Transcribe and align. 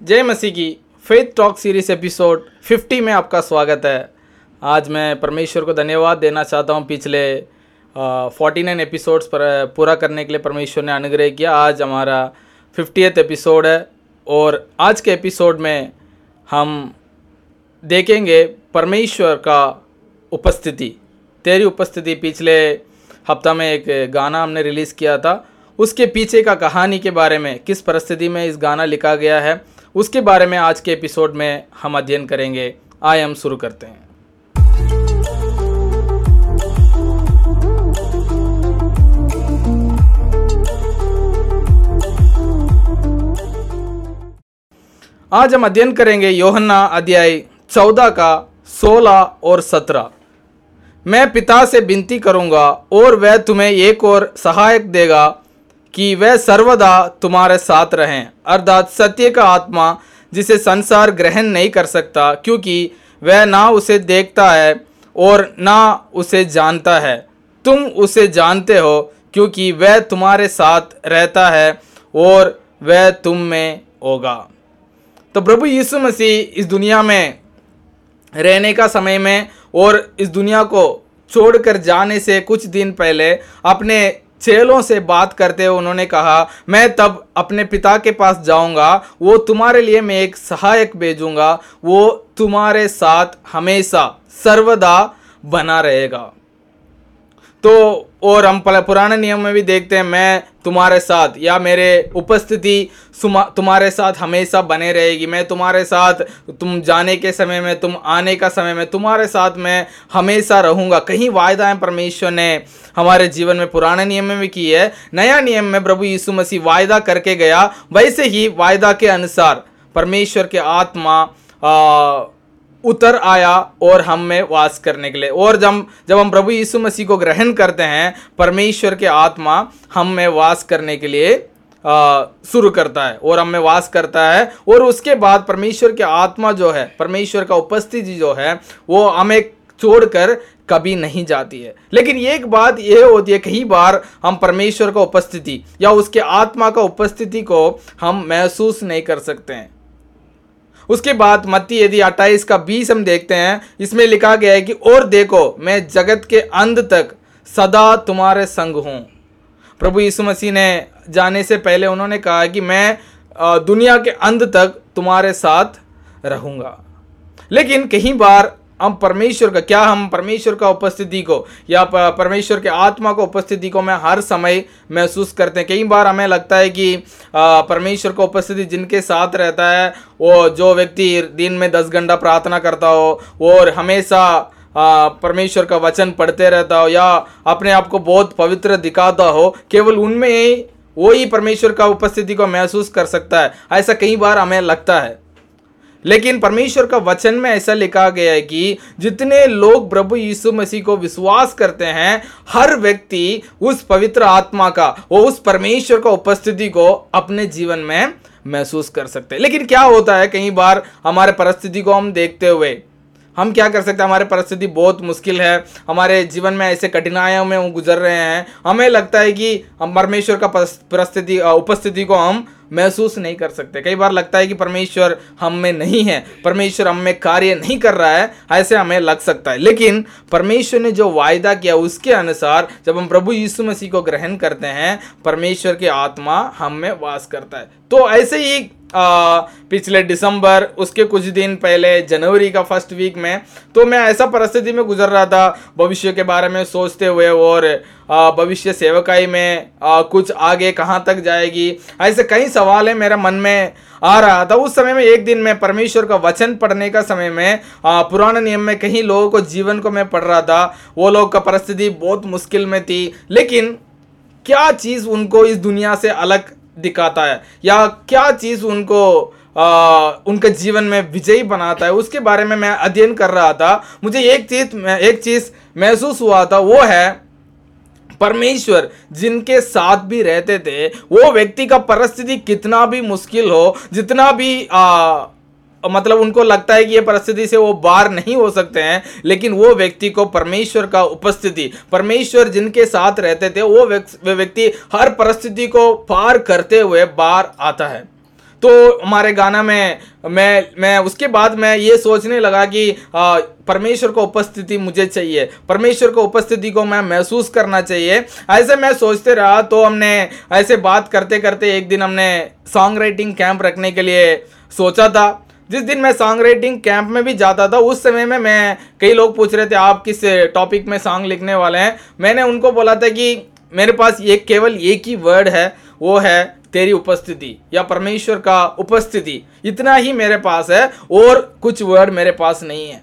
जय 0.00 0.22
मसीह 0.22 0.50
की 0.50 0.76
faith 1.04 1.24
talk 1.36 1.58
series 1.58 1.90
episode 1.92 2.44
50 2.68 3.00
में 3.00 3.12
आपका 3.12 3.40
स्वागत 3.40 3.82
है। 3.84 4.10
आज 4.62 4.88
मैं 4.88 5.20
परमेश्वर 5.20 5.64
को 5.64 5.72
धन्यवाद 5.74 6.18
देना 6.18 6.42
चाहता 6.42 6.72
हूँ 6.72 6.84
पिछले 6.86 7.20
फोर्टी 8.36 8.62
नाइन 8.62 8.80
एपिसोड्स 8.80 9.26
पर 9.26 9.42
पूरा 9.76 9.94
करने 9.94 10.24
के 10.24 10.32
लिए 10.32 10.38
परमेश्वर 10.38 10.84
ने 10.84 10.92
अनुग्रह 10.92 11.28
किया। 11.28 11.56
आज 11.56 11.82
हमारा 11.82 12.24
फिफ्टियथ 12.76 13.18
एपिसोड 13.18 13.66
है 13.66 13.88
और 14.26 14.68
आज 14.80 15.00
के 15.00 15.12
एपिसोड 15.12 15.60
में 15.60 15.92
हम 16.50 16.94
देखेंगे 17.84 18.42
परमेश्वर 18.74 19.34
का 19.36 19.88
उपस्थिति। 20.32 20.92
तेरी 21.44 21.64
उपस्थिति 21.64 22.14
पिछले 22.14 22.58
हफ़्ता 23.28 23.54
में 23.54 23.72
एक 23.72 24.10
गाना 24.12 24.42
हमने 24.42 24.62
रिलीज़ 24.62 24.94
किया 24.94 25.18
था। 25.18 25.34
उसके 25.78 26.06
पीछे 26.06 26.42
का 26.42 26.54
कहानी 26.54 26.98
के 26.98 27.10
बारे 27.10 27.38
में, 27.38 27.58
किस 27.58 27.80
परिस्थिति 27.80 28.28
में 28.28 28.44
इस 28.46 28.56
गाना 28.56 28.84
लिखा 28.84 29.14
गया 29.14 29.40
है 29.40 29.79
उसके 29.94 30.20
बारे 30.20 30.46
में 30.46 30.58
आज 30.58 30.80
के 30.80 30.92
एपिसोड 30.92 31.34
में 31.34 31.64
हम 31.82 31.98
अध्ययन 31.98 32.26
करेंगे। 32.26 32.74
आए 33.02 33.22
हम 33.22 33.34
शुरू 33.34 33.56
करते 33.56 33.86
हैं। 33.86 34.10
आज 45.32 45.54
हम 45.54 45.66
अध्ययन 45.66 45.92
करेंगे 45.92 46.30
योहन्ना 46.30 46.84
अध्याय 46.84 47.42
चौदह 47.70 48.08
का 48.08 48.52
सोलह 48.80 49.36
और 49.44 49.60
सत्रह। 49.60 50.10
मैं 51.06 51.32
पिता 51.32 51.64
से 51.64 51.80
विनती 51.80 52.18
करूँगा 52.18 52.70
और 52.92 53.14
वह 53.14 53.36
तुम्हें 53.36 53.70
एक 53.70 54.04
और 54.04 54.34
सहायक 54.36 54.92
देगा 54.92 55.38
कि 55.94 56.14
वह 56.14 56.36
सर्वदा 56.36 57.06
तुम्हारे 57.22 57.58
साथ 57.58 57.94
रहें। 57.94 58.28
अर्थात 58.46 58.90
सत्य 58.90 59.30
का 59.30 59.44
आत्मा, 59.44 59.98
जिसे 60.32 60.58
संसार 60.58 61.10
ग्रहण 61.10 61.46
नहीं 61.46 61.70
कर 61.70 61.86
सकता, 61.86 62.34
क्योंकि 62.34 62.90
वह 63.22 63.44
ना 63.44 63.68
उसे 63.70 63.98
देखता 63.98 64.50
है 64.50 64.84
और 65.16 65.54
ना 65.58 66.08
उसे 66.14 66.44
जानता 66.44 66.98
है। 66.98 67.26
तुम 67.64 67.84
उसे 67.84 68.26
जानते 68.28 68.78
हो, 68.78 69.12
क्योंकि 69.34 69.72
वह 69.72 69.98
तुम्हारे 70.00 70.48
साथ 70.48 70.80
रहता 71.06 71.48
है 71.50 71.80
और 72.14 72.60
वह 72.82 73.10
तुम 73.10 73.36
में 73.36 73.80
होगा। 74.02 74.48
तो 75.34 75.40
प्रभु 75.40 75.66
यीशु 75.66 75.98
मसीह 75.98 76.60
इस 76.60 76.66
दुनिया 76.66 77.02
में 77.02 77.38
रहने 78.34 78.72
का 78.72 78.86
समय 78.86 79.18
में 79.18 79.48
और 79.74 80.14
इस 80.18 80.28
दुनिया 80.28 80.62
को 80.64 81.06
छोड़कर 81.30 81.76
जाने 81.76 82.18
से 82.20 82.40
कुछ 82.40 82.66
दिन 82.66 82.92
पहले 82.92 83.30
अपने 83.64 84.00
चेलों 84.42 84.80
से 84.82 85.00
बात 85.00 85.32
करते 85.32 85.64
हुए 85.64 85.78
उन्होंने 85.78 86.06
कहा, 86.06 86.48
मैं 86.68 86.96
तब 86.96 87.24
अपने 87.36 87.64
पिता 87.64 87.96
के 87.98 88.10
पास 88.10 88.38
जाऊँगा, 88.38 88.94
वो 89.22 89.36
तुम्हारे 89.38 89.82
लिए 89.82 90.00
मैं 90.00 90.20
एक 90.20 90.36
सहायक 90.36 90.96
भेजूँगा, 90.96 91.52
वो 91.84 92.10
तुम्हारे 92.36 92.88
साथ 92.88 93.26
हमेशा, 93.52 94.06
सर्वदा 94.44 95.14
बना 95.44 95.80
रहेगा। 95.80 96.30
तो 97.64 98.06
और 98.22 98.46
हम 98.46 98.58
पुराने 98.66 99.16
नियम 99.16 99.40
में 99.40 99.52
भी 99.54 99.62
देखते 99.62 99.96
हैं 99.96 100.02
मैं 100.02 100.42
तुम्हारे 100.64 100.98
साथ 101.00 101.36
या 101.38 101.58
मेरे 101.58 102.10
उपस्थिति 102.16 102.88
तुम्हारे 103.56 103.90
साथ 103.90 104.12
हमेशा 104.18 104.62
बने 104.62 104.92
रहेगी। 104.92 105.26
मैं 105.26 105.44
तुम्हारे 105.48 105.84
साथ 105.84 106.22
तुम 106.60 106.80
जाने 106.80 107.16
के 107.16 107.32
समय 107.32 107.60
में 107.60 107.80
तुम 107.80 107.96
आने 108.04 108.34
का 108.36 108.48
समय 108.48 108.74
में 108.74 108.86
तुम्हारे 108.86 109.26
साथ 109.26 109.56
मैं 109.56 109.86
हमेशा 110.12 110.60
रहूँगा। 110.60 110.98
कहीं 110.98 111.30
वायदाएँ 111.30 111.76
परमेश्वर 111.76 112.30
ने 112.30 112.62
हमारे 112.96 113.28
जीवन 113.28 113.56
में 113.56 113.70
पुराने 113.70 114.04
नियम 114.04 114.24
में 114.24 114.38
भी 114.38 114.48
की 114.48 114.70
है 114.70 114.92
नया 115.14 115.40
नियम 115.40 115.64
में 115.64 115.82
प्रभु 115.84 116.04
यीशु 116.04 116.32
मसीह 116.32 116.62
वायदा 116.62 116.98
करके 116.98 117.36
गया 117.36 117.64
वैसे 117.92 118.28
ही 118.28 118.46
वायदा 118.48 118.92
के 118.92 119.06
अनुसार 119.08 119.64
परमेश्वर 119.94 120.46
के 120.46 120.58
आत्मा 120.58 121.20
आ, 121.64 122.24
उतर 122.84 123.16
आया 123.16 123.54
और 123.82 124.00
हम 124.00 124.20
में 124.20 124.42
वास 124.50 124.78
करने 124.78 125.10
के 125.10 125.18
लिए। 125.18 125.30
और 125.30 125.56
जब 125.56 125.86
जब 126.08 126.18
हम 126.18 126.30
प्रभु 126.30 126.50
यीशु 126.50 126.78
मसीह 126.78 127.06
को 127.06 127.16
ग्रहण 127.16 127.52
करते 127.52 127.82
हैं, 127.82 128.14
परमेश्वर 128.38 128.94
के 128.94 129.06
आत्मा 129.06 129.66
हम 129.94 130.08
में 130.08 130.26
वास 130.28 130.62
करने 130.62 130.96
के 130.96 131.08
लिए 131.08 131.38
शुरू 132.46 132.70
करता 132.70 133.06
है 133.06 133.16
और 133.16 133.38
हम 133.38 133.56
वास 133.56 133.88
करता 133.88 134.30
है। 134.32 134.52
और 134.68 134.82
उसके 134.82 135.14
बाद 135.14 135.44
परमेश्वर 135.48 135.92
के 135.92 136.02
आत्मा 136.02 136.52
जो 136.52 136.70
है, 136.70 136.84
परमेश्वर 136.98 137.44
का 137.44 137.54
उपस्थिति 137.54 138.14
जो 138.14 138.32
है, 138.34 138.60
वो 138.88 139.08
हमें 139.08 139.42
छोड़कर 139.80 140.34
कभी 140.68 140.94
नहीं 140.96 141.24
जाती 141.26 141.60
है। 141.62 141.74
लेकिन 141.92 142.16
एक 142.16 142.46
बात 142.46 142.78
यह 142.80 143.06
होती 143.06 143.32
है, 143.32 143.38
कई 143.38 143.64
बार 143.64 144.02
हम 144.24 144.36
परमेश्वर 144.36 144.90
का 144.90 145.00
उपस्थिति 145.00 145.62
या 145.80 145.90
उसके 145.90 146.20
आत्मा 146.20 146.70
का 146.70 146.82
उपस्थिति 146.82 147.42
को 147.42 147.80
हम 148.00 148.24
महसूस 148.28 148.82
नहीं 148.82 149.02
कर 149.02 149.18
सकते 149.18 149.52
हैं। 149.52 149.68
उसके 150.90 151.12
बाद 151.14 151.46
मत्ती, 151.46 151.78
यदि 151.78 152.00
अट्ठाईस 152.00 152.44
का 152.44 152.56
बीस 152.58 152.90
हम 152.90 153.04
देखते 153.04 153.34
हैं, 153.34 153.60
इसमें 153.80 154.06
लिखा 154.06 154.34
गया 154.36 154.52
है 154.52 154.62
कि, 154.62 154.72
और 154.72 155.06
देखो, 155.06 155.56
मैं 155.58 155.86
जगत 155.88 156.26
के 156.30 156.40
अंत 156.40 156.78
तक 156.90 157.14
सदा 157.48 157.96
तुम्हारे 157.96 158.46
संग 158.46 158.76
हूँ। 158.76 159.00
प्रभु 159.80 160.00
यीशु 160.00 160.22
मसीह 160.22 160.52
ने 160.52 160.86
जाने 161.08 161.42
से 161.42 161.56
पहले 161.58 161.86
उन्होंने 161.86 162.18
कहा 162.18 162.46
कि 162.46 162.60
मैं 162.62 162.98
दुनिया 163.36 163.96
के 163.98 164.10
अंत 164.10 164.42
तक 164.46 164.80
तुम्हारे 164.96 165.32
साथ 165.32 165.80
रहूँगा। 166.24 166.78
लेकिन 167.50 167.86
कहीं 167.86 168.12
बार 168.14 168.56
हम 168.80 168.94
परमेश्वर 168.94 169.50
का, 169.50 169.60
क्या 169.60 169.80
हम 169.80 170.06
परमेश्वर 170.08 170.54
का 170.54 170.68
उपस्थिति 170.68 171.22
को 171.22 171.46
या 171.70 171.84
परमेश्वर 171.92 172.60
के 172.60 172.68
आत्मा 172.68 173.12
को 173.12 173.22
उपस्थिति 173.22 173.68
को 173.70 173.82
मैं 173.82 173.98
हर 174.02 174.20
समय 174.20 174.64
महसूस 174.92 175.32
करते 175.32 175.60
हैं। 175.60 175.66
कई 175.68 175.84
बार 175.84 176.06
हमें 176.06 176.26
लगता 176.26 176.56
है 176.56 176.70
कि 176.70 176.96
परमेश्वर 177.34 178.12
का 178.12 178.24
उपस्थिति 178.24 178.64
जिनके 178.66 179.00
साथ 179.00 179.36
रहता 179.36 179.70
है, 179.70 179.92
वो 180.20 180.48
जो 180.50 180.74
व्यक्ति 180.74 181.20
दिन 181.34 181.52
में 181.52 181.70
दस 181.72 181.88
घंटा 181.88 182.16
प्रार्थना 182.16 182.58
करता 182.58 182.88
हो 182.88 183.20
और 183.42 183.68
हमेशा 183.70 184.50
परमेश्वर 185.22 185.64
का 185.64 185.76
वचन 185.78 186.10
पढ़ते 186.10 186.50
रहता 186.50 186.76
हो 186.76 186.88
या 186.88 187.06
अपने 187.46 187.70
आप 187.72 187.88
को 187.88 187.98
बहुत 188.00 188.34
पवित्र 188.36 188.76
दिखाता 188.78 189.24
हो, 189.24 189.54
केवल 189.70 189.98
उनमें 189.98 190.64
वो 190.96 191.10
ही 191.12 191.26
परमेश्वर 191.26 191.72
का 191.72 191.86
उपस्थिति 191.86 192.34
को 192.34 192.46
महसूस 192.46 192.88
कर 192.88 193.06
सकता 193.06 193.40
है। 193.40 193.52
ऐसा 193.72 193.94
कई 193.94 194.16
बार 194.16 194.38
हमें 194.38 194.60
लगता 194.60 195.00
है। 195.00 195.18
लेकिन 196.04 196.38
परमेश्वर 196.40 196.86
का 196.86 196.96
वचन 196.98 197.34
में 197.34 197.50
ऐसा 197.50 197.74
लिखा 197.74 198.08
गया 198.10 198.32
है 198.32 198.42
कि 198.42 198.76
जितने 199.00 199.46
लोग 199.46 199.88
प्रभु 199.90 200.16
यीशु 200.16 200.52
मसीह 200.52 200.82
को 200.82 200.96
विश्वास 200.96 201.54
करते 201.54 201.84
हैं, 201.84 202.22
हर 202.48 202.74
व्यक्ति 202.76 203.42
उस 203.60 203.82
पवित्र 203.82 204.22
आत्मा 204.22 204.68
का, 204.70 204.88
वो 205.12 205.18
उस 205.18 205.38
परमेश्वर 205.38 206.00
का 206.00 206.10
उपस्थिति 206.10 206.68
को 206.68 206.92
अपने 207.14 207.46
जीवन 207.46 207.78
में 207.78 208.12
महसूस 208.46 208.88
कर 208.88 209.06
सकते 209.06 209.34
हैं। 209.34 209.42
लेकिन 209.42 209.66
क्या 209.66 209.80
होता 209.80 210.16
है, 210.16 210.28
कई 210.28 210.50
बार 210.50 210.82
हमारे 211.04 211.32
परिस्थिति 211.32 211.82
को 211.82 211.92
हम 211.92 212.12
देखते 212.12 212.48
हुए, 212.48 212.80
हम 213.36 213.52
क्या 213.52 213.68
कर 213.68 213.82
सकते 213.82 214.02
हैं, 214.02 214.08
हमारे 214.08 214.24
परिस्थिति 214.24 214.66
बहुत 214.66 215.00
मुश्किल 215.02 215.40
है, 215.40 215.64
हमारे 215.88 216.22
जीवन 216.24 216.54
में 216.54 216.66
ऐसे 216.66 216.88
कठिनाइयों 216.88 217.44
में 217.44 217.56
हम 217.56 217.70
गुजर 217.72 217.98
रहे 217.98 218.14
हैं, 218.14 218.46
हमें 218.66 218.88
लगता 218.88 219.20
है 219.20 219.32
कि 219.32 219.62
हम 219.80 219.94
परमेश्वर 219.94 220.36
का 220.36 220.46
परिस्थिति, 220.46 221.38
उपस्थिति 221.40 222.04
को 222.04 222.14
हम 222.14 222.46
महसूस 222.72 223.18
नहीं 223.18 223.34
कर 223.36 223.48
सकते। 223.48 223.80
कई 223.80 223.94
बार 223.94 224.12
लगता 224.12 224.38
है 224.38 224.46
कि 224.46 224.54
परमेश्वर 224.54 225.18
हम 225.40 225.54
में 225.54 225.72
नहीं 225.72 226.02
है 226.04 226.24
परमेश्वर 226.44 226.88
हम 226.88 226.96
में 226.96 227.18
कार्य 227.20 227.54
नहीं 227.54 227.78
कर 227.78 227.94
रहा 227.94 228.10
है 228.10 228.32
ऐसे 228.52 228.76
हमें 228.76 228.98
लग 229.00 229.18
सकता 229.18 229.50
है। 229.50 229.58
लेकिन 229.58 230.04
परमेश्वर 230.32 230.80
ने 230.80 230.92
जो 230.92 231.10
वायदा 231.10 231.54
किया 231.54 231.76
उसके 231.76 232.12
अनुसार 232.12 232.68
जब 232.86 232.98
हम 232.98 233.06
प्रभु 233.08 233.32
यीशु 233.32 233.64
मसीह 233.64 233.90
को 233.90 234.02
ग्रहण 234.02 234.36
करते 234.36 234.66
हैं 234.66 234.98
परमेश्वर 235.24 235.74
की 235.74 235.86
आत्मा 235.86 236.40
हम 236.58 236.72
में 236.72 236.90
वास 237.00 237.26
करता 237.26 237.58
है। 237.58 237.70
तो 237.90 238.08
ऐसे 238.10 238.38
ही 238.38 238.70
आ, 238.94 239.40
पिछले 239.70 240.02
दिसंबर 240.02 240.64
उसके 240.78 241.04
कुछ 241.04 241.24
दिन 241.24 241.54
पहले 241.56 242.00
जनवरी 242.02 242.50
का 242.50 242.62
फ़र्स्ट 242.62 242.92
वीक 242.92 243.16
में 243.16 243.42
तो 243.74 243.84
मैं 243.86 243.98
ऐसा 243.98 244.26
परिस्थिति 244.26 244.72
में 244.72 244.84
गुजर 244.84 245.08
रहा 245.08 245.26
था 245.26 245.58
भविष्य 245.78 246.12
के 246.12 246.22
बारे 246.22 246.48
में 246.48 246.64
सोचते 246.64 247.06
हुए 247.06 247.28
और 247.28 247.66
भविष्य 248.10 248.72
सेवकाई 248.72 249.26
में 249.26 249.70
कुछ 249.82 250.30
आगे 250.32 250.70
कहाँ 250.72 251.02
तक 251.06 251.20
जाएगी? 251.20 251.76
ऐसे 252.00 252.22
कई 252.22 252.48
सवाल 252.48 252.88
है 252.88 252.94
मेरे 252.94 253.16
मन 253.16 253.34
में 253.34 253.72
आ 254.04 254.18
रहा 254.20 254.44
था। 254.44 254.54
उस 254.54 254.74
समय 254.74 254.92
में 254.94 255.02
एक 255.04 255.24
दिन 255.24 255.38
में 255.38 255.58
परमेश्वर 255.58 256.06
का 256.06 256.16
वचन 256.16 256.54
पढ़ने 256.54 256.88
का 256.90 257.02
समय 257.02 257.30
में 257.30 257.60
पुराने 257.86 258.40
नियम 258.40 258.60
में 258.60 258.78
कहीं 258.78 259.02
लोगों 259.02 259.30
को 259.30 259.40
जीवन 259.40 259.80
को 259.80 259.90
मैं 259.90 260.08
पढ़ 260.08 260.22
रहा 260.22 260.42
था। 260.42 260.64
वो 260.98 261.10
लोग 261.10 261.32
का 261.32 261.38
परिस्थिति 261.40 261.90
बहुत 261.90 262.26
मुश्किल 262.26 262.66
में 262.66 262.82
थी। 262.84 263.12
लेकिन 263.30 263.76
क्या 264.46 264.70
चीज़ 264.72 265.06
उनको 265.08 265.44
इस 265.44 265.56
दुनिया 265.58 265.94
से 265.94 266.08
अलग 266.08 266.52
दिखाता 266.78 267.24
है? 267.24 267.42
या 267.64 267.86
क्या 267.86 268.30
चीज़ 268.32 268.64
उनको 268.64 269.34
आ, 269.56 270.10
उनके 270.26 270.48
जीवन 270.50 270.84
में 270.84 271.12
विजयी 271.12 271.42
बनाता 271.42 271.86
है? 271.86 271.92
उसके 271.92 272.20
बारे 272.20 272.44
में 272.44 272.56
मैं 272.56 272.70
अध्ययन 272.70 273.14
कर 273.14 273.30
रहा 273.30 273.52
था। 273.52 273.82
मुझे 274.04 274.20
एक 274.24 274.48
चीज़ 274.48 274.76
एक 274.78 275.22
चीज़ 275.22 275.50
महसूस 275.76 276.20
हुआ 276.20 276.44
था। 276.44 276.58
वो 276.58 276.80
है 276.80 277.29
परमेश्वर 278.20 278.90
जिनके 279.12 279.60
साथ 279.60 280.04
भी 280.04 280.22
रहते 280.22 280.58
थे 280.58 280.86
वो 280.86 281.30
व्यक्ति 281.32 281.66
का 281.66 281.78
परिस्थिति 281.90 282.36
कितना 282.36 282.84
भी 282.86 283.00
मुश्किल 283.00 283.50
हो 283.50 283.76
जितना 283.92 284.30
भी 284.32 284.66
आ, 284.72 285.26
मतलब 285.84 286.20
उनको 286.20 286.42
लगता 286.42 286.74
है 286.74 286.84
कि 286.84 286.94
ये 286.94 287.00
परिस्थिति 287.00 287.46
से 287.46 287.56
वो 287.56 287.72
बाहर 287.72 288.10
नहीं 288.10 288.36
हो 288.36 288.50
सकते 288.50 288.82
हैं 288.82 289.02
लेकिन 289.24 289.52
वो 289.52 289.74
व्यक्ति 289.74 290.10
को 290.10 290.24
परमेश्वर 290.26 290.86
का 290.86 291.02
उपस्थिति 291.04 291.70
परमेश्वर 291.92 292.48
जिनके 292.48 292.86
साथ 292.86 293.20
रहते 293.20 293.50
थे 293.50 293.62
वो 293.62 293.86
व्यक्ति 293.86 294.66
हर 294.92 295.10
परिस्थिति 295.10 295.66
को 295.66 295.92
पार 296.08 296.38
करते 296.38 296.80
हुए 296.80 297.04
बाहर 297.04 297.48
आता 297.60 297.88
है। 297.88 298.08
तो 298.62 298.98
हमारे 298.98 299.32
गाना 299.32 299.62
में, 299.62 299.98
मैं 300.28 300.66
मैं, 300.78 300.98
उसके 300.98 301.26
बाद 301.26 301.58
मैं 301.58 301.76
ये 301.76 301.96
सोचने 301.96 302.40
लगा 302.40 302.64
कि 302.64 302.96
परमेश्वर 303.16 304.10
को 304.10 304.22
उपस्थिति 304.22 304.78
मुझे 304.78 305.06
चाहिए। 305.06 305.48
परमेश्वर 305.68 306.10
को 306.10 306.22
उपस्थिति 306.22 306.70
को 306.70 306.84
मैं 306.84 307.00
महसूस 307.02 307.48
करना 307.48 307.80
चाहिए। 307.80 308.24
ऐसे 308.50 308.76
मैं 308.76 308.92
सोचते 308.94 309.34
रहा 309.34 309.62
तो 309.62 309.84
हमने 309.84 310.28
ऐसे 310.52 310.76
बात 310.76 311.08
करते 311.08 311.38
करते 311.38 311.76
एक 311.76 311.88
दिन 311.88 312.02
हमने 312.02 312.50
सॉन्ग 312.74 312.98
राइटिंग 312.98 313.34
कैंप 313.34 313.62
रखने 313.62 313.92
के 313.92 314.02
लिए 314.02 314.36
सोचा 314.76 315.08
था। 315.08 315.46
जिस 315.70 315.82
दिन 315.82 316.00
मैं 316.00 316.12
सॉन्ग 316.12 316.42
राइटिंग 316.42 316.80
कैंप 316.80 317.08
में 317.08 317.24
भी 317.24 317.34
जाता 317.34 317.68
था, 317.68 317.78
उस 317.78 318.02
समय 318.02 318.24
में 318.24 318.38
मैं, 318.38 318.76
कई 319.00 319.12
लोग 319.12 319.36
पूछ 319.36 319.54
रहे 319.54 319.66
थे, 319.66 319.74
आप 319.74 320.04
किस 320.04 320.20
टॉपिक 320.24 320.88
में 320.88 320.98
सॉन्ग 320.98 321.26
लिखने 321.26 321.54
वाले 321.54 321.78
हैं? 321.78 321.96
मैंने 322.20 322.42
उनको 322.42 322.72
बोला 322.72 322.94
था 322.94 323.08
कि, 323.08 323.50
मेरे 323.72 323.92
पास 323.92 324.20
एक 324.20 324.46
केवल 324.46 324.78
एक 324.80 325.02
ही 325.06 325.16
वर्ड 325.16 325.48
है, 325.48 325.76
वो 326.02 326.18
है 326.18 326.59
तेरी 326.72 326.92
उपस्थिति 326.92 327.56
या 327.74 327.82
परमेश्वर 327.82 328.38
का 328.38 328.64
उपस्थिति 328.78 329.42
इतना 329.64 329.94
ही 329.94 330.12
मेरे 330.12 330.36
पास 330.36 330.70
है 330.70 330.86
और 331.10 331.40
कुछ 331.62 331.82
वर्ड 331.82 332.10
मेरे 332.10 332.30
पास 332.30 332.62
नहीं 332.62 332.88
है। 332.88 333.02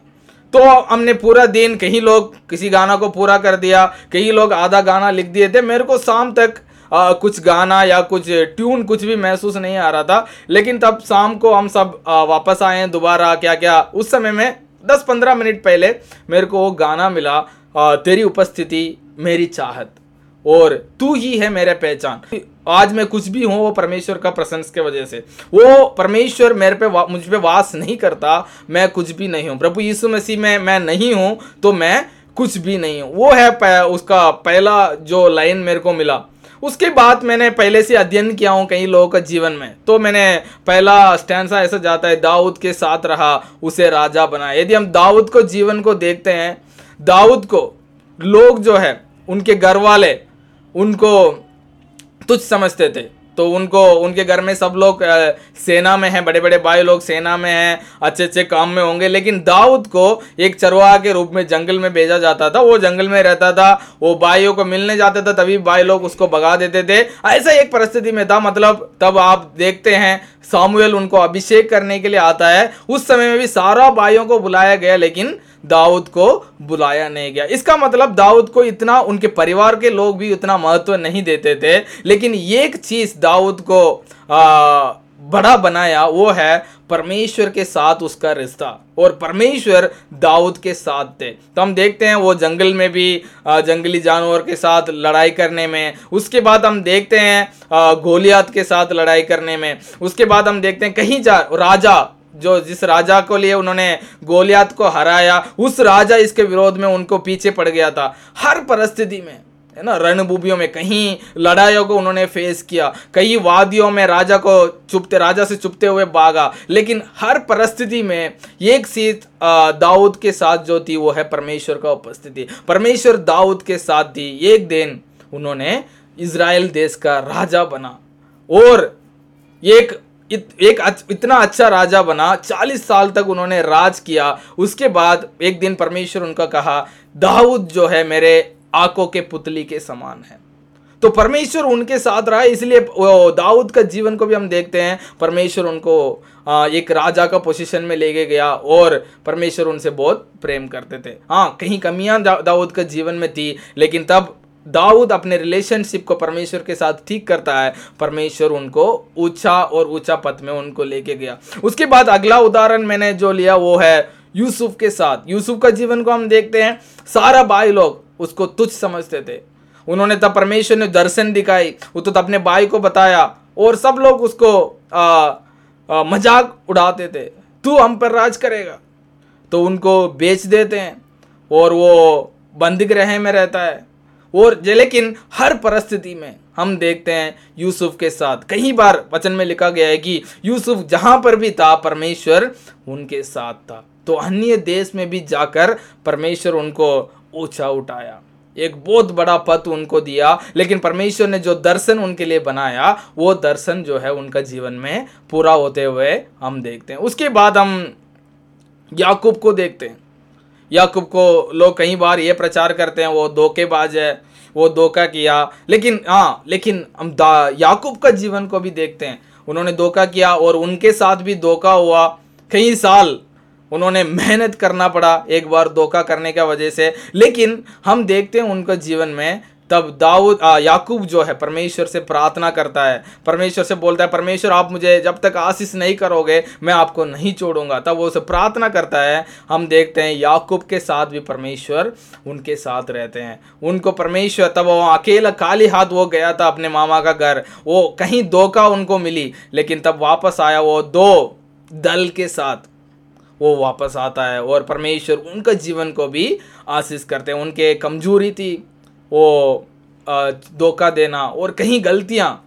तो 0.53 0.63
हमने 0.81 1.13
पूरा 1.13 1.45
दिन 1.45 1.75
कहीं 1.75 2.01
लोग 2.01 2.35
किसी 2.49 2.69
गाना 2.69 2.95
को 2.95 3.09
पूरा 3.09 3.37
कर 3.37 3.55
दिया 3.55 3.85
कई 4.11 4.31
लोग 4.31 4.53
आधा 4.53 4.81
गाना 4.81 5.11
लिख 5.11 5.25
दिए 5.25 5.49
थे 5.49 5.61
मेरे 5.61 5.83
को 5.83 5.97
शाम 5.97 6.31
तक 6.33 6.53
आ, 6.93 7.11
कुछ 7.11 7.39
गाना 7.39 7.83
या 7.83 7.99
कुछ 8.01 8.29
ट्यून 8.29 8.83
कुछ 8.83 9.03
भी 9.03 9.15
महसूस 9.15 9.55
नहीं 9.55 9.77
आ 9.77 9.89
रहा 9.89 10.03
था। 10.03 10.27
लेकिन 10.49 10.79
तब 10.79 10.99
शाम 11.07 11.35
को 11.35 11.53
हम 11.53 11.67
सब 11.67 12.01
आ, 12.07 12.23
वापस 12.23 12.61
आए 12.63 12.87
दोबारा 12.87 13.33
क्या 13.35 13.55
क्या 13.55 13.81
उस 13.81 14.11
समय 14.11 14.31
में 14.31 14.59
10-15 14.85 15.35
मिनट 15.35 15.63
पहले 15.63 15.95
मेरे 16.29 16.45
को 16.45 16.59
वो 16.59 16.71
गाना 16.71 17.09
मिला 17.09 17.35
आ, 17.77 17.95
तेरी 17.95 18.23
उपस्थिति 18.23 18.97
मेरी 19.19 19.45
चाहत 19.45 19.91
और 20.45 20.73
तू 20.99 21.13
ही 21.15 21.37
है 21.37 21.49
मेरे 21.49 21.73
पहचान। 21.73 22.37
आज 22.69 22.93
मैं 22.93 23.05
कुछ 23.05 23.27
भी 23.27 23.43
हूँ, 23.43 23.57
वो 23.57 23.71
परमेश्वर 23.71 24.17
का 24.17 24.29
प्रशंस 24.29 24.69
के 24.69 24.81
वजह 24.81 25.05
से। 25.05 25.23
वो 25.53 25.85
परमेश्वर 25.97 26.53
मेरे 26.53 26.75
पे 26.75 26.87
मुझ 26.87 27.21
पे 27.21 27.37
वास 27.39 27.73
नहीं 27.75 27.97
करता, 27.97 28.45
मैं 28.69 28.89
कुछ 28.89 29.11
भी 29.11 29.27
नहीं 29.27 29.49
हूँ। 29.49 29.57
प्रभु 29.59 29.81
यीशु 29.81 30.09
मसीह 30.09 30.39
में 30.39 30.57
मैं 30.59 30.79
नहीं 30.79 31.13
हूँ 31.13 31.37
तो 31.63 31.73
मैं 31.73 32.05
कुछ 32.37 32.57
भी 32.57 32.77
नहीं 32.77 33.01
हूँ। 33.01 33.13
वो 33.13 33.31
है 33.33 33.85
उसका 33.85 34.29
पहला 34.31 34.93
जो 34.93 35.27
लाइन 35.27 35.57
मेरे 35.59 35.79
को 35.79 35.93
मिला। 35.93 36.23
उसके 36.63 36.89
बाद 36.89 37.23
मैंने 37.23 37.49
पहले 37.49 37.81
से 37.83 37.95
अध्ययन 37.95 38.33
किया 38.35 38.51
हूँ 38.51 38.65
कई 38.67 38.85
लोगों 38.85 39.07
का 39.07 39.19
जीवन 39.21 39.51
में। 39.51 39.75
तो 39.87 39.97
मैंने 39.99 40.41
पहला 40.67 41.15
स्टैंड 41.15 41.49
सा 41.49 41.61
ऐसा 41.61 41.77
जाता 41.77 42.07
है, 42.07 42.19
दाऊद 42.21 42.57
के 42.57 42.73
साथ 42.73 43.05
रहा, 43.05 43.43
उसे 43.63 43.89
राजा 43.89 44.25
बनाया 44.25 44.61
यदि 44.61 44.73
हम 44.73 44.85
दाऊद 44.87 45.29
को, 45.29 45.41
जीवन 45.43 45.81
को 45.81 45.93
देखते 45.95 46.33
हैं, 46.33 46.57
दाऊद 46.99 47.45
को, 47.45 47.73
लोग 48.19 48.61
जो 48.63 48.77
है, 48.77 49.01
उनके 49.27 49.55
घर 49.55 49.77
वाले, 49.77 50.19
उनको 50.75 51.13
तुच्छ 52.27 52.43
समझते 52.43 52.89
थे। 52.89 53.17
तो 53.37 53.47
उनको, 53.47 53.81
उनके 53.93 54.23
घर 54.23 54.41
में 54.41 54.53
सब 54.55 54.73
लोग 54.75 55.03
सेना 55.65 55.95
में 55.97 56.09
हैं 56.09 56.23
बड़े 56.25 56.39
बड़े 56.39 56.57
भाई 56.57 56.81
लोग 56.81 57.01
सेना 57.01 57.35
में 57.37 57.49
हैं 57.49 57.79
अच्छे 58.03 58.23
अच्छे 58.23 58.43
काम 58.43 58.69
में 58.69 58.81
होंगे, 58.83 59.07
लेकिन 59.07 59.39
दाऊद 59.39 59.85
को 59.87 60.21
एक 60.39 60.55
चरवाहा 60.55 60.97
के 60.97 61.11
रूप 61.13 61.31
में 61.33 61.45
जंगल 61.47 61.79
में 61.79 61.91
भेजा 61.93 62.17
जाता 62.17 62.49
था। 62.49 62.61
वो 62.61 62.77
जंगल 62.77 63.09
में 63.09 63.21
रहता 63.23 63.51
था, 63.51 63.69
वो 64.01 64.15
भाइयों 64.15 64.53
को 64.53 64.65
मिलने 64.65 64.95
जाता 64.97 65.21
था, 65.21 65.33
तभी 65.33 65.57
भाई 65.59 65.83
लोग 65.83 66.03
उसको 66.03 66.27
भगा 66.27 66.55
देते 66.55 66.83
थे। 66.83 66.99
ऐसा 67.27 67.51
एक 67.51 67.71
परिस्थिति 67.71 68.11
में 68.11 68.25
था 68.27 68.39
मतलब 68.39 68.89
तब 69.01 69.17
आप 69.17 69.51
देखते 69.57 69.95
हैं, 69.95 70.21
सामुएल 70.51 70.95
उनको 70.95 71.17
अभिषेक 71.17 71.69
करने 71.69 71.99
के 71.99 72.09
लिए 72.09 72.19
आता 72.19 72.49
है। 72.49 72.71
उस 72.89 73.07
समय 73.07 73.29
में 73.29 73.37
भी 73.39 73.47
सारा 73.47 73.89
भाइयों 73.91 74.25
को 74.25 74.39
बुलाया 74.39 74.75
गया, 74.75 74.95
लेकिन 74.95 75.37
दाऊद 75.63 76.07
को 76.07 76.27
बुलाया 76.61 77.09
नहीं 77.09 77.33
गया। 77.33 77.45
इसका 77.45 77.77
मतलब 77.77 78.15
दाऊद 78.15 78.49
को 78.49 78.63
इतना 78.63 78.99
उनके 79.01 79.27
परिवार 79.33 79.75
के 79.75 79.89
लोग 79.89 80.17
भी 80.17 80.31
उतना 80.33 80.57
महत्व 80.57 80.95
नहीं 80.97 81.23
देते 81.23 81.55
थे 81.55 81.77
लेकिन 82.05 82.35
एक 82.35 82.75
चीज़ 82.77 83.17
दाऊद 83.19 83.61
को 83.61 83.81
आ, 84.31 84.93
बड़ा 85.21 85.55
बनाया 85.57 86.05
वो 86.05 86.29
है 86.31 86.57
परमेश्वर 86.89 87.49
के 87.49 87.63
साथ 87.65 88.03
उसका 88.03 88.31
रिश्ता 88.31 88.67
और 88.97 89.11
परमेश्वर 89.21 89.89
दाऊद 90.13 90.57
के 90.57 90.73
साथ 90.73 91.05
थे। 91.21 91.29
तो 91.29 91.61
हम 91.61 91.73
देखते 91.75 92.05
हैं 92.05 92.15
वो 92.15 92.33
जंगल 92.35 92.73
में 92.73 92.89
भी 92.91 93.23
जंगली 93.47 93.99
जानवर 93.99 94.41
के 94.41 94.55
साथ 94.55 94.89
लड़ाई 94.89 95.29
करने 95.31 95.65
में 95.67 95.93
उसके 96.11 96.41
बाद 96.41 96.65
हम 96.65 96.81
देखते 96.83 97.19
हैं 97.19 98.01
गोलियात 98.01 98.49
के 98.49 98.63
साथ 98.63 98.93
लड़ाई 98.93 99.21
करने 99.21 99.57
में 99.57 99.77
उसके 100.01 100.25
बाद 100.25 100.47
हम 100.47 100.61
देखते 100.61 100.85
हैं 100.85 100.93
कहीं 100.93 101.21
जा 101.21 101.37
राजा 101.53 101.99
जो 102.37 102.59
जिस 102.59 102.83
राजा 102.83 103.19
को 103.21 103.37
लिए 103.37 103.53
उन्होंने 103.53 103.99
गोलियात 104.23 104.71
को 104.71 104.87
हराया, 104.87 105.43
उस 105.59 105.79
राजा 105.79 106.15
इसके 106.17 106.43
विरोध 106.43 106.77
में 106.77 106.87
उनको 106.87 107.17
पीछे 107.19 107.51
पड़ 107.51 107.67
गया 107.69 107.91
था। 107.91 108.15
हर 108.37 108.61
परिस्थिति 108.61 109.21
में, 109.21 109.37
है 109.77 109.83
ना 109.83 109.95
रणभूमियों 109.97 110.55
में 110.57 110.71
कहीं 110.71 111.17
लड़ाइयों 111.37 111.83
को 111.85 111.95
उन्होंने 111.95 112.25
फेस 112.25 112.61
किया 112.61 112.93
कई 113.13 113.35
वादियों 113.37 113.89
में 113.91 114.05
राजा 114.07 114.37
को 114.37 114.85
चुपते, 114.89 115.17
राजा 115.17 115.45
से 115.45 115.55
चुपते 115.55 115.87
हुए 115.87 116.05
भागा। 116.05 116.53
लेकिन 116.69 117.01
हर 117.17 117.39
परिस्थिति 117.39 118.01
में 118.03 118.33
एक 118.61 118.87
चीज़ 118.87 119.17
दाऊद 119.79 120.15
के 120.15 120.31
साथ 120.31 120.57
जो 120.59 120.79
थी, 120.79 120.95
वो 120.95 121.11
है 121.11 121.23
परमेश्वर 121.23 121.77
का 121.77 121.91
उपस्थिति। 121.91 122.47
परमेश्वर 122.67 123.17
दाऊद 123.17 123.63
के 123.63 123.77
साथ 123.77 124.03
थी। 124.07 124.29
एक 124.45 124.67
दिन 124.67 124.99
उन्होंने 125.33 125.83
इसराइल 126.17 126.67
देश 126.69 126.95
का 126.95 127.17
राजा 127.19 127.63
बना 127.65 127.97
और 128.49 128.99
एक 129.63 129.91
इत, 130.31 130.47
एक 130.61 130.79
इतना 131.11 131.35
अच्छा 131.35 131.67
राजा 131.67 132.01
बना 132.03 132.33
चालीस 132.35 132.87
साल 132.87 133.09
तक 133.11 133.29
उन्होंने 133.29 133.61
राज 133.61 133.99
किया। 133.99 134.37
उसके 134.57 134.87
बाद 134.89 135.29
एक 135.41 135.59
दिन 135.59 135.75
परमेश्वर 135.75 136.23
उनका 136.23 136.45
कहा 136.47 136.79
दाऊद 137.15 137.67
जो 137.67 137.87
है 137.87 138.03
मेरे 138.07 138.53
आँखों 138.75 139.07
के 139.07 139.21
पुतली 139.23 139.63
के 139.63 139.79
समान 139.79 140.23
है। 140.23 140.39
तो 141.03 141.09
परमेश्वर 141.09 141.63
उनके 141.63 141.97
साथ 141.99 142.29
रहा 142.29 142.43
इसलिए 142.43 142.79
दाऊद 142.79 143.71
का 143.71 143.81
जीवन 143.83 144.15
को 144.15 144.25
भी 144.25 144.35
हम 144.35 144.47
देखते 144.49 144.81
हैं। 144.81 144.99
परमेश्वर 145.19 145.65
उनको 145.65 145.95
एक 146.47 146.91
राजा 146.91 147.25
का 147.25 147.37
पोजीशन 147.37 147.83
में 147.83 147.95
लेके 147.95 148.25
गया 148.25 148.51
और 148.51 148.97
परमेश्वर 149.25 149.65
उनसे 149.65 149.89
बहुत 149.91 150.27
प्रेम 150.41 150.67
करते 150.67 150.99
थे। 150.99 151.15
हाँ 151.29 151.57
कहीं 151.61 151.79
कमियाँ 151.79 152.21
दाऊद 152.21 152.71
का 152.71 152.83
जीवन 152.85 153.15
में 153.15 153.31
थी 153.33 153.55
लेकिन 153.77 154.03
तब 154.03 154.35
दाऊद 154.67 155.11
अपने 155.11 155.37
रिलेशनशिप 155.37 156.05
को 156.07 156.15
परमेश्वर 156.15 156.61
के 156.61 156.75
साथ 156.75 156.93
ठीक 157.07 157.27
करता 157.27 157.59
है। 157.59 157.73
परमेश्वर 157.99 158.51
उनको 158.51 158.85
ऊँचा 159.17 159.61
और 159.63 159.87
ऊँचा 159.87 160.15
पथ 160.15 160.41
में 160.43 160.53
उनको 160.53 160.83
लेके 160.83 161.15
गया। 161.15 161.37
उसके 161.63 161.85
बाद 161.85 162.09
अगला 162.09 162.39
उदाहरण 162.39 162.85
मैंने 162.85 163.13
जो 163.13 163.31
लिया 163.31 163.55
वो 163.55 163.75
है 163.77 164.09
यूसुफ 164.35 164.75
के 164.79 164.89
साथ। 164.89 165.29
यूसुफ 165.29 165.59
का 165.61 165.69
जीवन 165.69 166.03
को 166.03 166.11
हम 166.11 166.27
देखते 166.29 166.63
हैं। 166.63 166.79
सारा 167.07 167.43
भाई 167.43 167.71
लोग 167.71 168.03
उसको 168.19 168.45
तुच्छ 168.47 168.71
समझते 168.73 169.21
थे। 169.21 169.39
उन्होंने 169.87 170.15
तब 170.15 170.33
परमेश्वर 170.35 170.77
ने 170.77 170.87
दर्शन 170.89 171.31
दिखाई। 171.33 171.75
वो 171.95 172.01
तो 172.01 172.11
अपने 172.11 172.37
भाई 172.39 172.65
को 172.65 172.79
बताया 172.79 173.23
और 173.57 173.75
सब 173.75 173.95
लोग 173.99 174.21
उसको 174.21 174.49
आ, 174.93 175.01
आ, 175.89 176.03
मज़ाक 176.03 176.57
उड़ाते 176.69 177.07
थे। 177.07 177.23
तू 177.63 177.77
हम 177.77 177.97
पर 177.97 178.11
राज 178.11 178.37
करेगा। 178.37 178.77
तो 179.51 179.63
उनको 179.63 180.07
बेच 180.09 180.45
देते 180.45 180.79
हैं 180.79 181.01
और 181.51 181.73
वो 181.73 182.33
बंदी 182.55 182.85
ग्रह 182.85 183.19
में 183.19 183.31
रहता 183.31 183.61
है। 183.61 183.85
और 184.35 184.61
लेकिन 184.65 185.15
हर 185.33 185.55
परिस्थिति 185.55 186.15
में 186.15 186.35
हम 186.55 186.77
देखते 186.77 187.11
हैं 187.11 187.35
यूसुफ 187.59 187.97
के 187.99 188.09
साथ। 188.09 188.37
कई 188.49 188.71
बार 188.71 189.05
वचन 189.13 189.31
में 189.31 189.45
लिखा 189.45 189.69
गया 189.69 189.87
है 189.87 189.97
कि 189.97 190.21
यूसुफ 190.45 190.87
जहाँ 190.87 191.21
पर 191.21 191.35
भी 191.35 191.51
था, 191.51 191.75
परमेश्वर 191.75 192.51
उनके 192.87 193.23
साथ 193.23 193.53
था। 193.53 193.83
तो 194.07 194.13
अन्य 194.13 194.57
देश 194.57 194.91
में 194.95 195.09
भी 195.09 195.19
जाकर 195.19 195.77
परमेश्वर 196.05 196.53
उनको 196.53 197.11
ऊँचा 197.35 197.69
उठाया। 197.69 198.21
एक 198.57 198.75
बहुत 198.75 199.11
बड़ा 199.11 199.37
पद 199.37 199.63
उनको 199.67 200.01
दिया, 200.01 200.39
लेकिन 200.55 200.79
परमेश्वर 200.79 201.27
ने 201.27 201.39
जो 201.39 201.55
दर्शन 201.55 201.99
उनके 201.99 202.25
लिए 202.25 202.39
बनाया, 202.39 203.03
वो 203.17 203.33
दर्शन 203.33 203.83
जो 203.83 203.97
है 203.97 204.13
उनका 204.13 204.41
जीवन 204.41 204.73
में 204.73 205.07
पूरा 205.29 205.53
होते 205.53 205.83
हुए 205.83 206.21
हम 206.39 206.61
देखते 206.61 206.93
हैं। 206.93 206.99
उसके 206.99 207.29
बाद 207.29 207.57
हम 207.57 207.97
याकूब 208.93 209.37
को 209.37 209.53
देखते 209.53 209.85
हैं। 209.85 209.97
याकूब 210.71 211.03
को 211.03 211.51
लोग 211.53 211.77
कई 211.77 211.95
बार 211.95 212.19
ये 212.19 212.33
प्रचार 212.33 212.73
करते 212.73 213.01
हैं, 213.01 213.09
वो 213.09 213.27
धोखेबाज 213.29 213.97
है, 213.97 214.21
वो 214.55 214.69
धोखा 214.69 215.05
किया। 215.05 215.51
लेकिन 215.69 215.99
हाँ 216.07 216.43
लेकिन 216.47 216.85
हम 216.99 217.15
याकूब 217.59 217.97
का 217.97 218.11
जीवन 218.11 218.47
को 218.47 218.59
भी 218.59 218.69
देखते 218.71 219.05
हैं। 219.05 219.19
उन्होंने 219.47 219.71
धोखा 219.71 220.05
किया 220.05 220.33
और 220.35 220.55
उनके 220.55 220.91
साथ 220.91 221.15
भी 221.15 221.35
धोखा 221.35 221.71
हुआ। 221.71 222.07
कई 222.51 222.75
साल 222.75 223.19
उन्होंने 223.71 224.03
मेहनत 224.03 224.55
करना 224.55 224.87
पड़ा 224.87 225.25
एक 225.29 225.47
बार 225.49 225.69
धोखा 225.69 226.01
करने 226.01 226.31
का 226.31 226.43
वजह 226.43 226.69
से। 226.69 226.93
लेकिन 227.15 227.63
हम 227.85 228.05
देखते 228.05 228.39
हैं 228.39 228.45
उनका 228.45 228.75
जीवन 228.75 229.09
में 229.09 229.41
तब 229.69 229.97
दाऊद 229.99 230.39
याकूब 230.61 231.05
जो 231.05 231.23
है, 231.23 231.33
परमेश्वर 231.33 231.85
से 231.85 231.99
प्रार्थना 231.99 232.49
करता 232.49 232.85
है। 232.85 233.03
परमेश्वर 233.25 233.63
से 233.63 233.75
बोलता 233.75 234.03
है, 234.03 234.09
परमेश्वर, 234.09 234.51
आप 234.51 234.71
मुझे 234.71 234.99
जब 235.01 235.19
तक 235.19 235.37
आशीष 235.37 235.75
नहीं 235.75 235.95
करोगे, 235.95 236.43
मैं 236.63 236.73
आपको 236.73 237.05
नहीं 237.05 237.33
छोड़ूँगा। 237.33 237.79
तब 237.79 237.97
वो 237.97 238.07
उसे 238.07 238.19
प्रार्थना 238.19 238.69
करता 238.69 239.01
है। 239.01 239.25
हम 239.49 239.67
देखते 239.67 240.01
हैं, 240.01 240.13
याकूब 240.13 240.63
के 240.63 240.79
साथ 240.79 241.05
भी 241.05 241.19
परमेश्वर 241.19 241.91
उनके 242.27 242.55
साथ 242.55 242.89
रहते 242.89 243.21
हैं। 243.21 243.39
उनको 243.63 243.91
परमेश्वर, 243.91 244.47
तब 244.47 244.65
वो 244.65 244.79
अकेला 244.81 245.29
काली 245.31 245.67
हाथ 245.67 245.85
वो 245.85 246.05
गया 246.05 246.33
था 246.33 246.47
अपने 246.47 246.69
मामा 246.69 247.01
का 247.01 247.11
घर। 247.11 247.43
वो 247.65 247.95
कहीं 247.99 248.23
धोखा 248.23 248.67
उनको 248.67 248.97
मिली, 248.97 249.33
लेकिन 249.53 249.79
तब 249.79 249.99
वापस 250.01 250.37
आया 250.41 250.61
वो 250.61 250.81
दो 250.81 251.37
दल 251.73 252.07
के 252.09 252.27
साथ। 252.27 252.57
वो 253.41 253.55
वापस 253.55 253.93
आता 253.97 254.23
है 254.25 254.43
और 254.43 254.63
परमेश्वर 254.63 255.17
उनका 255.33 255.53
जीवन 255.53 255.91
को 255.91 256.07
भी 256.07 256.39
आशीष 256.67 257.03
करते 257.03 257.31
हैं। 257.31 257.39
उनके 257.39 257.73
कमज़ोरी 257.75 258.31
थी 258.31 258.67
वो 259.11 259.65
धोखा 260.07 260.89
देना 260.89 261.23
और 261.23 261.51
कहीं 261.51 261.83
गलतियाँ, 261.85 262.43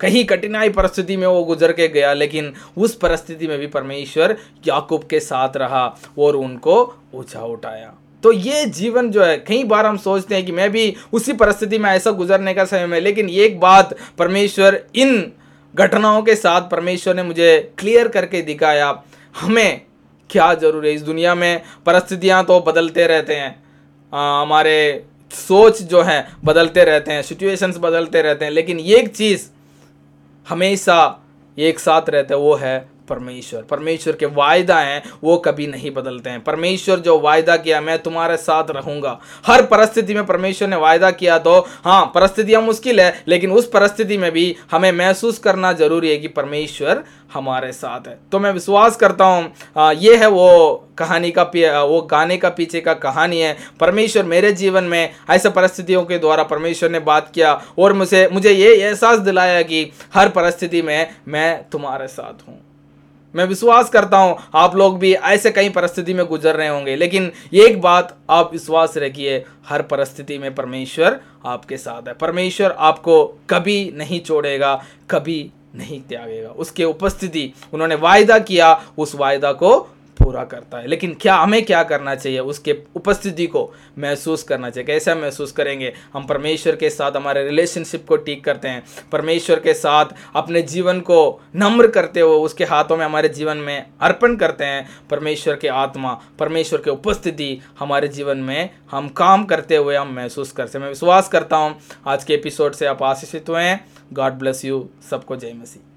कहीं 0.00 0.24
कठिनाई 0.24 0.68
परिस्थिति 0.70 1.16
में 1.16 1.26
वो 1.26 1.42
गुजर 1.44 1.72
के 1.72 1.88
गया, 1.88 2.12
लेकिन 2.14 2.52
उस 2.76 2.94
परिस्थिति 2.96 3.46
में 3.46 3.58
भी 3.58 3.66
परमेश्वर 3.68 4.36
याकूब 4.66 5.04
के 5.04 5.20
साथ 5.20 5.56
रहा 5.56 5.84
और 6.18 6.36
उनको 6.36 6.76
ऊँचा 7.14 7.40
उठाया। 7.42 7.92
तो 8.22 8.32
ये 8.32 8.64
जीवन 8.66 9.10
जो 9.10 9.22
है, 9.24 9.36
कई 9.38 9.64
बार 9.64 9.86
हम 9.86 9.96
सोचते 9.98 10.34
हैं 10.34 10.44
कि 10.46 10.52
मैं 10.52 10.70
भी 10.70 10.94
उसी 11.12 11.32
परिस्थिति 11.32 11.78
में 11.78 11.90
ऐसा 11.90 12.10
गुजरने 12.12 12.54
का 12.54 12.64
समय 12.64 12.86
में, 12.86 13.00
लेकिन 13.00 13.28
एक 13.28 13.60
बात 13.60 13.96
परमेश्वर 14.18 14.80
इन 14.94 15.32
घटनाओं 15.74 16.22
के 16.22 16.34
साथ 16.36 16.68
परमेश्वर 16.70 17.14
ने 17.14 17.22
मुझे 17.22 17.72
क्लियर 17.78 18.08
करके 18.08 18.42
दिखाया, 18.42 19.02
हमें 19.34 19.80
क्या 20.30 20.52
ज़रूर 20.54 20.86
है? 20.86 20.92
इस 20.92 21.02
दुनिया 21.02 21.34
में 21.34 21.62
परिस्थितियाँ 21.86 22.44
तो 22.44 22.60
बदलते 22.60 23.06
रहते 23.06 23.34
हैं। 23.34 23.50
हमारे 24.12 25.04
सोच 25.32 25.82
जो 25.82 26.02
है, 26.02 26.26
बदलते 26.44 26.84
रहते 26.84 27.12
हैं 27.12 27.22
सिचुएशंस 27.22 27.76
बदलते 27.76 28.22
रहते 28.22 28.44
हैं, 28.44 28.52
लेकिन 28.52 28.78
ये 28.78 28.96
एक 28.96 29.16
चीज़ 29.16 29.48
हमेशा 30.46 31.18
एक 31.58 31.78
साथ 31.78 32.10
रहता 32.10 32.34
है, 32.34 32.40
वो 32.40 32.54
है 32.54 32.88
परमेश्वर। 33.10 33.62
परमेश्वर 33.62 34.16
के 34.16 34.26
वायदा 34.28 34.78
हैं, 34.80 35.02
वो 35.24 35.36
कभी 35.38 35.66
नहीं 35.66 35.90
बदलते 35.92 36.30
हैं। 36.30 36.42
परमेश्वर 36.44 36.98
जो 37.00 37.18
वायदा 37.20 37.56
किया, 37.58 37.80
मैं 37.80 37.98
तुम्हारे 38.00 38.36
साथ 38.38 38.70
रहूँगा। 38.72 39.18
हर 39.46 39.62
परिस्थिति 39.66 40.14
में 40.14 40.24
परमेश्वर 40.26 40.68
ने 40.68 40.76
वायदा 40.78 41.10
किया 41.12 41.38
तो 41.40 41.58
हाँ 41.84 42.04
परिस्थितियाँ 42.14 42.62
मुश्किल 42.62 43.00
है, 43.00 43.22
लेकिन 43.28 43.52
उस 43.52 43.68
परिस्थिति 43.70 44.18
में 44.18 44.30
भी 44.32 44.54
हमें 44.70 44.92
महसूस 44.94 45.38
करना 45.38 45.72
ज़रूरी 45.74 46.10
है 46.10 46.16
कि 46.16 46.28
परमेश्वर 46.30 47.02
हमारे 47.34 47.72
साथ 47.72 48.06
है। 48.08 48.18
तो 48.32 48.38
मैं 48.38 48.50
विश्वास 48.52 48.96
करता 48.96 49.24
हूँ 49.24 49.92
ये 49.94 50.16
है 50.16 50.28
वो 50.28 50.86
कहानी 50.98 51.30
का 51.30 51.42
वो 51.82 52.00
गाने 52.02 52.36
का 52.36 52.48
पीछे 52.50 52.80
का 52.80 52.94
कहानी 52.96 53.40
है। 53.40 53.56
परमेश्वर 53.80 54.24
मेरे 54.24 54.52
जीवन 54.52 54.84
में 54.84 55.10
ऐसे 55.30 55.50
परिस्थितियों 55.50 56.04
के 56.04 56.18
द्वारा 56.18 56.42
परमेश्वर 56.44 56.90
ने 56.90 56.98
बात 57.00 57.30
किया 57.34 57.52
और 57.78 57.92
मुझे 57.92 58.28
मुझे 58.32 58.52
ये 58.52 58.74
एहसास 58.74 59.18
दिलाया 59.20 59.62
कि 59.62 59.90
हर 60.14 60.28
परिस्थिति 60.30 60.82
में 60.82 61.14
मैं 61.28 61.68
तुम्हारे 61.70 62.08
साथ 62.08 62.48
हूँ। 62.48 62.60
मैं 63.34 63.44
विश्वास 63.44 63.90
करता 63.90 64.18
हूँ, 64.18 64.36
आप 64.54 64.76
लोग 64.76 64.98
भी 64.98 65.12
ऐसे 65.12 65.50
कई 65.50 65.68
परिस्थिति 65.68 66.14
में 66.14 66.24
गुजर 66.26 66.56
रहे 66.56 66.68
होंगे, 66.68 66.96
लेकिन 66.96 67.30
एक 67.54 67.80
बात 67.80 68.16
आप 68.30 68.52
विश्वास 68.52 68.96
रखिए, 68.96 69.44
हर 69.66 69.82
परिस्थिति 69.82 70.38
में 70.38 70.54
परमेश्वर 70.54 71.20
आपके 71.46 71.76
साथ 71.76 72.08
है। 72.08 72.14
परमेश्वर 72.14 72.74
आपको 72.78 73.24
कभी 73.50 73.92
नहीं 73.96 74.20
छोड़ेगा, 74.20 74.74
कभी 75.10 75.50
नहीं 75.74 76.00
त्यागेगा। 76.00 76.48
उसके 76.48 76.84
उपस्थिति, 76.84 77.52
उन्होंने 77.72 77.94
वायदा 77.94 78.38
किया, 78.38 78.72
उस 78.98 79.14
वायदा 79.14 79.52
को 79.52 79.78
पूरा 80.24 80.44
करता 80.44 80.78
है। 80.78 80.86
लेकिन 80.86 81.14
क्या 81.20 81.34
हमें 81.34 81.64
क्या 81.64 81.82
करना 81.82 82.14
चाहिए? 82.14 82.38
उसके 82.38 82.76
उपस्थिति 82.96 83.46
को 83.46 83.72
महसूस 83.98 84.42
करना 84.42 84.70
चाहिए। 84.70 84.86
कैसे 84.86 85.14
महसूस 85.14 85.52
करेंगे? 85.52 85.92
हम 86.14 86.26
परमेश्वर 86.26 86.76
के 86.76 86.90
साथ 86.90 87.12
हमारे 87.12 87.44
रिलेशनशिप 87.44 88.06
को 88.08 88.16
ठीक 88.16 88.44
करते 88.44 88.68
हैं। 88.68 88.84
परमेश्वर 89.12 89.60
के 89.60 89.74
साथ 89.74 90.06
अपने 90.36 90.62
जीवन 90.62 91.00
को 91.00 91.40
नम्र 91.56 91.86
करते 91.86 92.20
हुए 92.20 92.36
उसके 92.36 92.64
हाथों 92.64 92.96
में 92.96 93.04
हमारे 93.04 93.28
जीवन 93.28 93.56
में 93.56 93.86
अर्पण 94.00 94.36
करते 94.36 94.64
हैं। 94.64 94.88
परमेश्वर 95.10 95.56
के 95.56 95.68
आत्मा, 95.68 96.20
परमेश्वर 96.38 96.80
के 96.80 96.90
उपस्थिति 96.90 97.60
हमारे 97.78 98.08
जीवन 98.08 98.38
में 98.38 98.70
हम 98.90 99.08
काम 99.08 99.44
करते 99.44 99.76
हुए 99.76 99.96
हम 99.96 100.14
महसूस 100.14 100.52
करते 100.52 100.78
हैं। 100.78 100.82
मैं 100.82 100.88
विश्वास 100.88 101.28
करता 101.28 101.56
हूँ, 101.56 101.76
आज 102.06 102.24
के 102.24 102.34
एपिसोड 102.34 102.72
से 102.72 102.86
आप 102.86 103.02
आशीषित 103.02 103.48
हुए 103.48 103.62
हैं। 103.62 103.84
गॉड 104.12 104.32
ब्लेस 104.32 104.64
यू 104.64 104.88
सबको 105.10 105.36
जय 105.36 105.52
मसीह। 105.52 105.89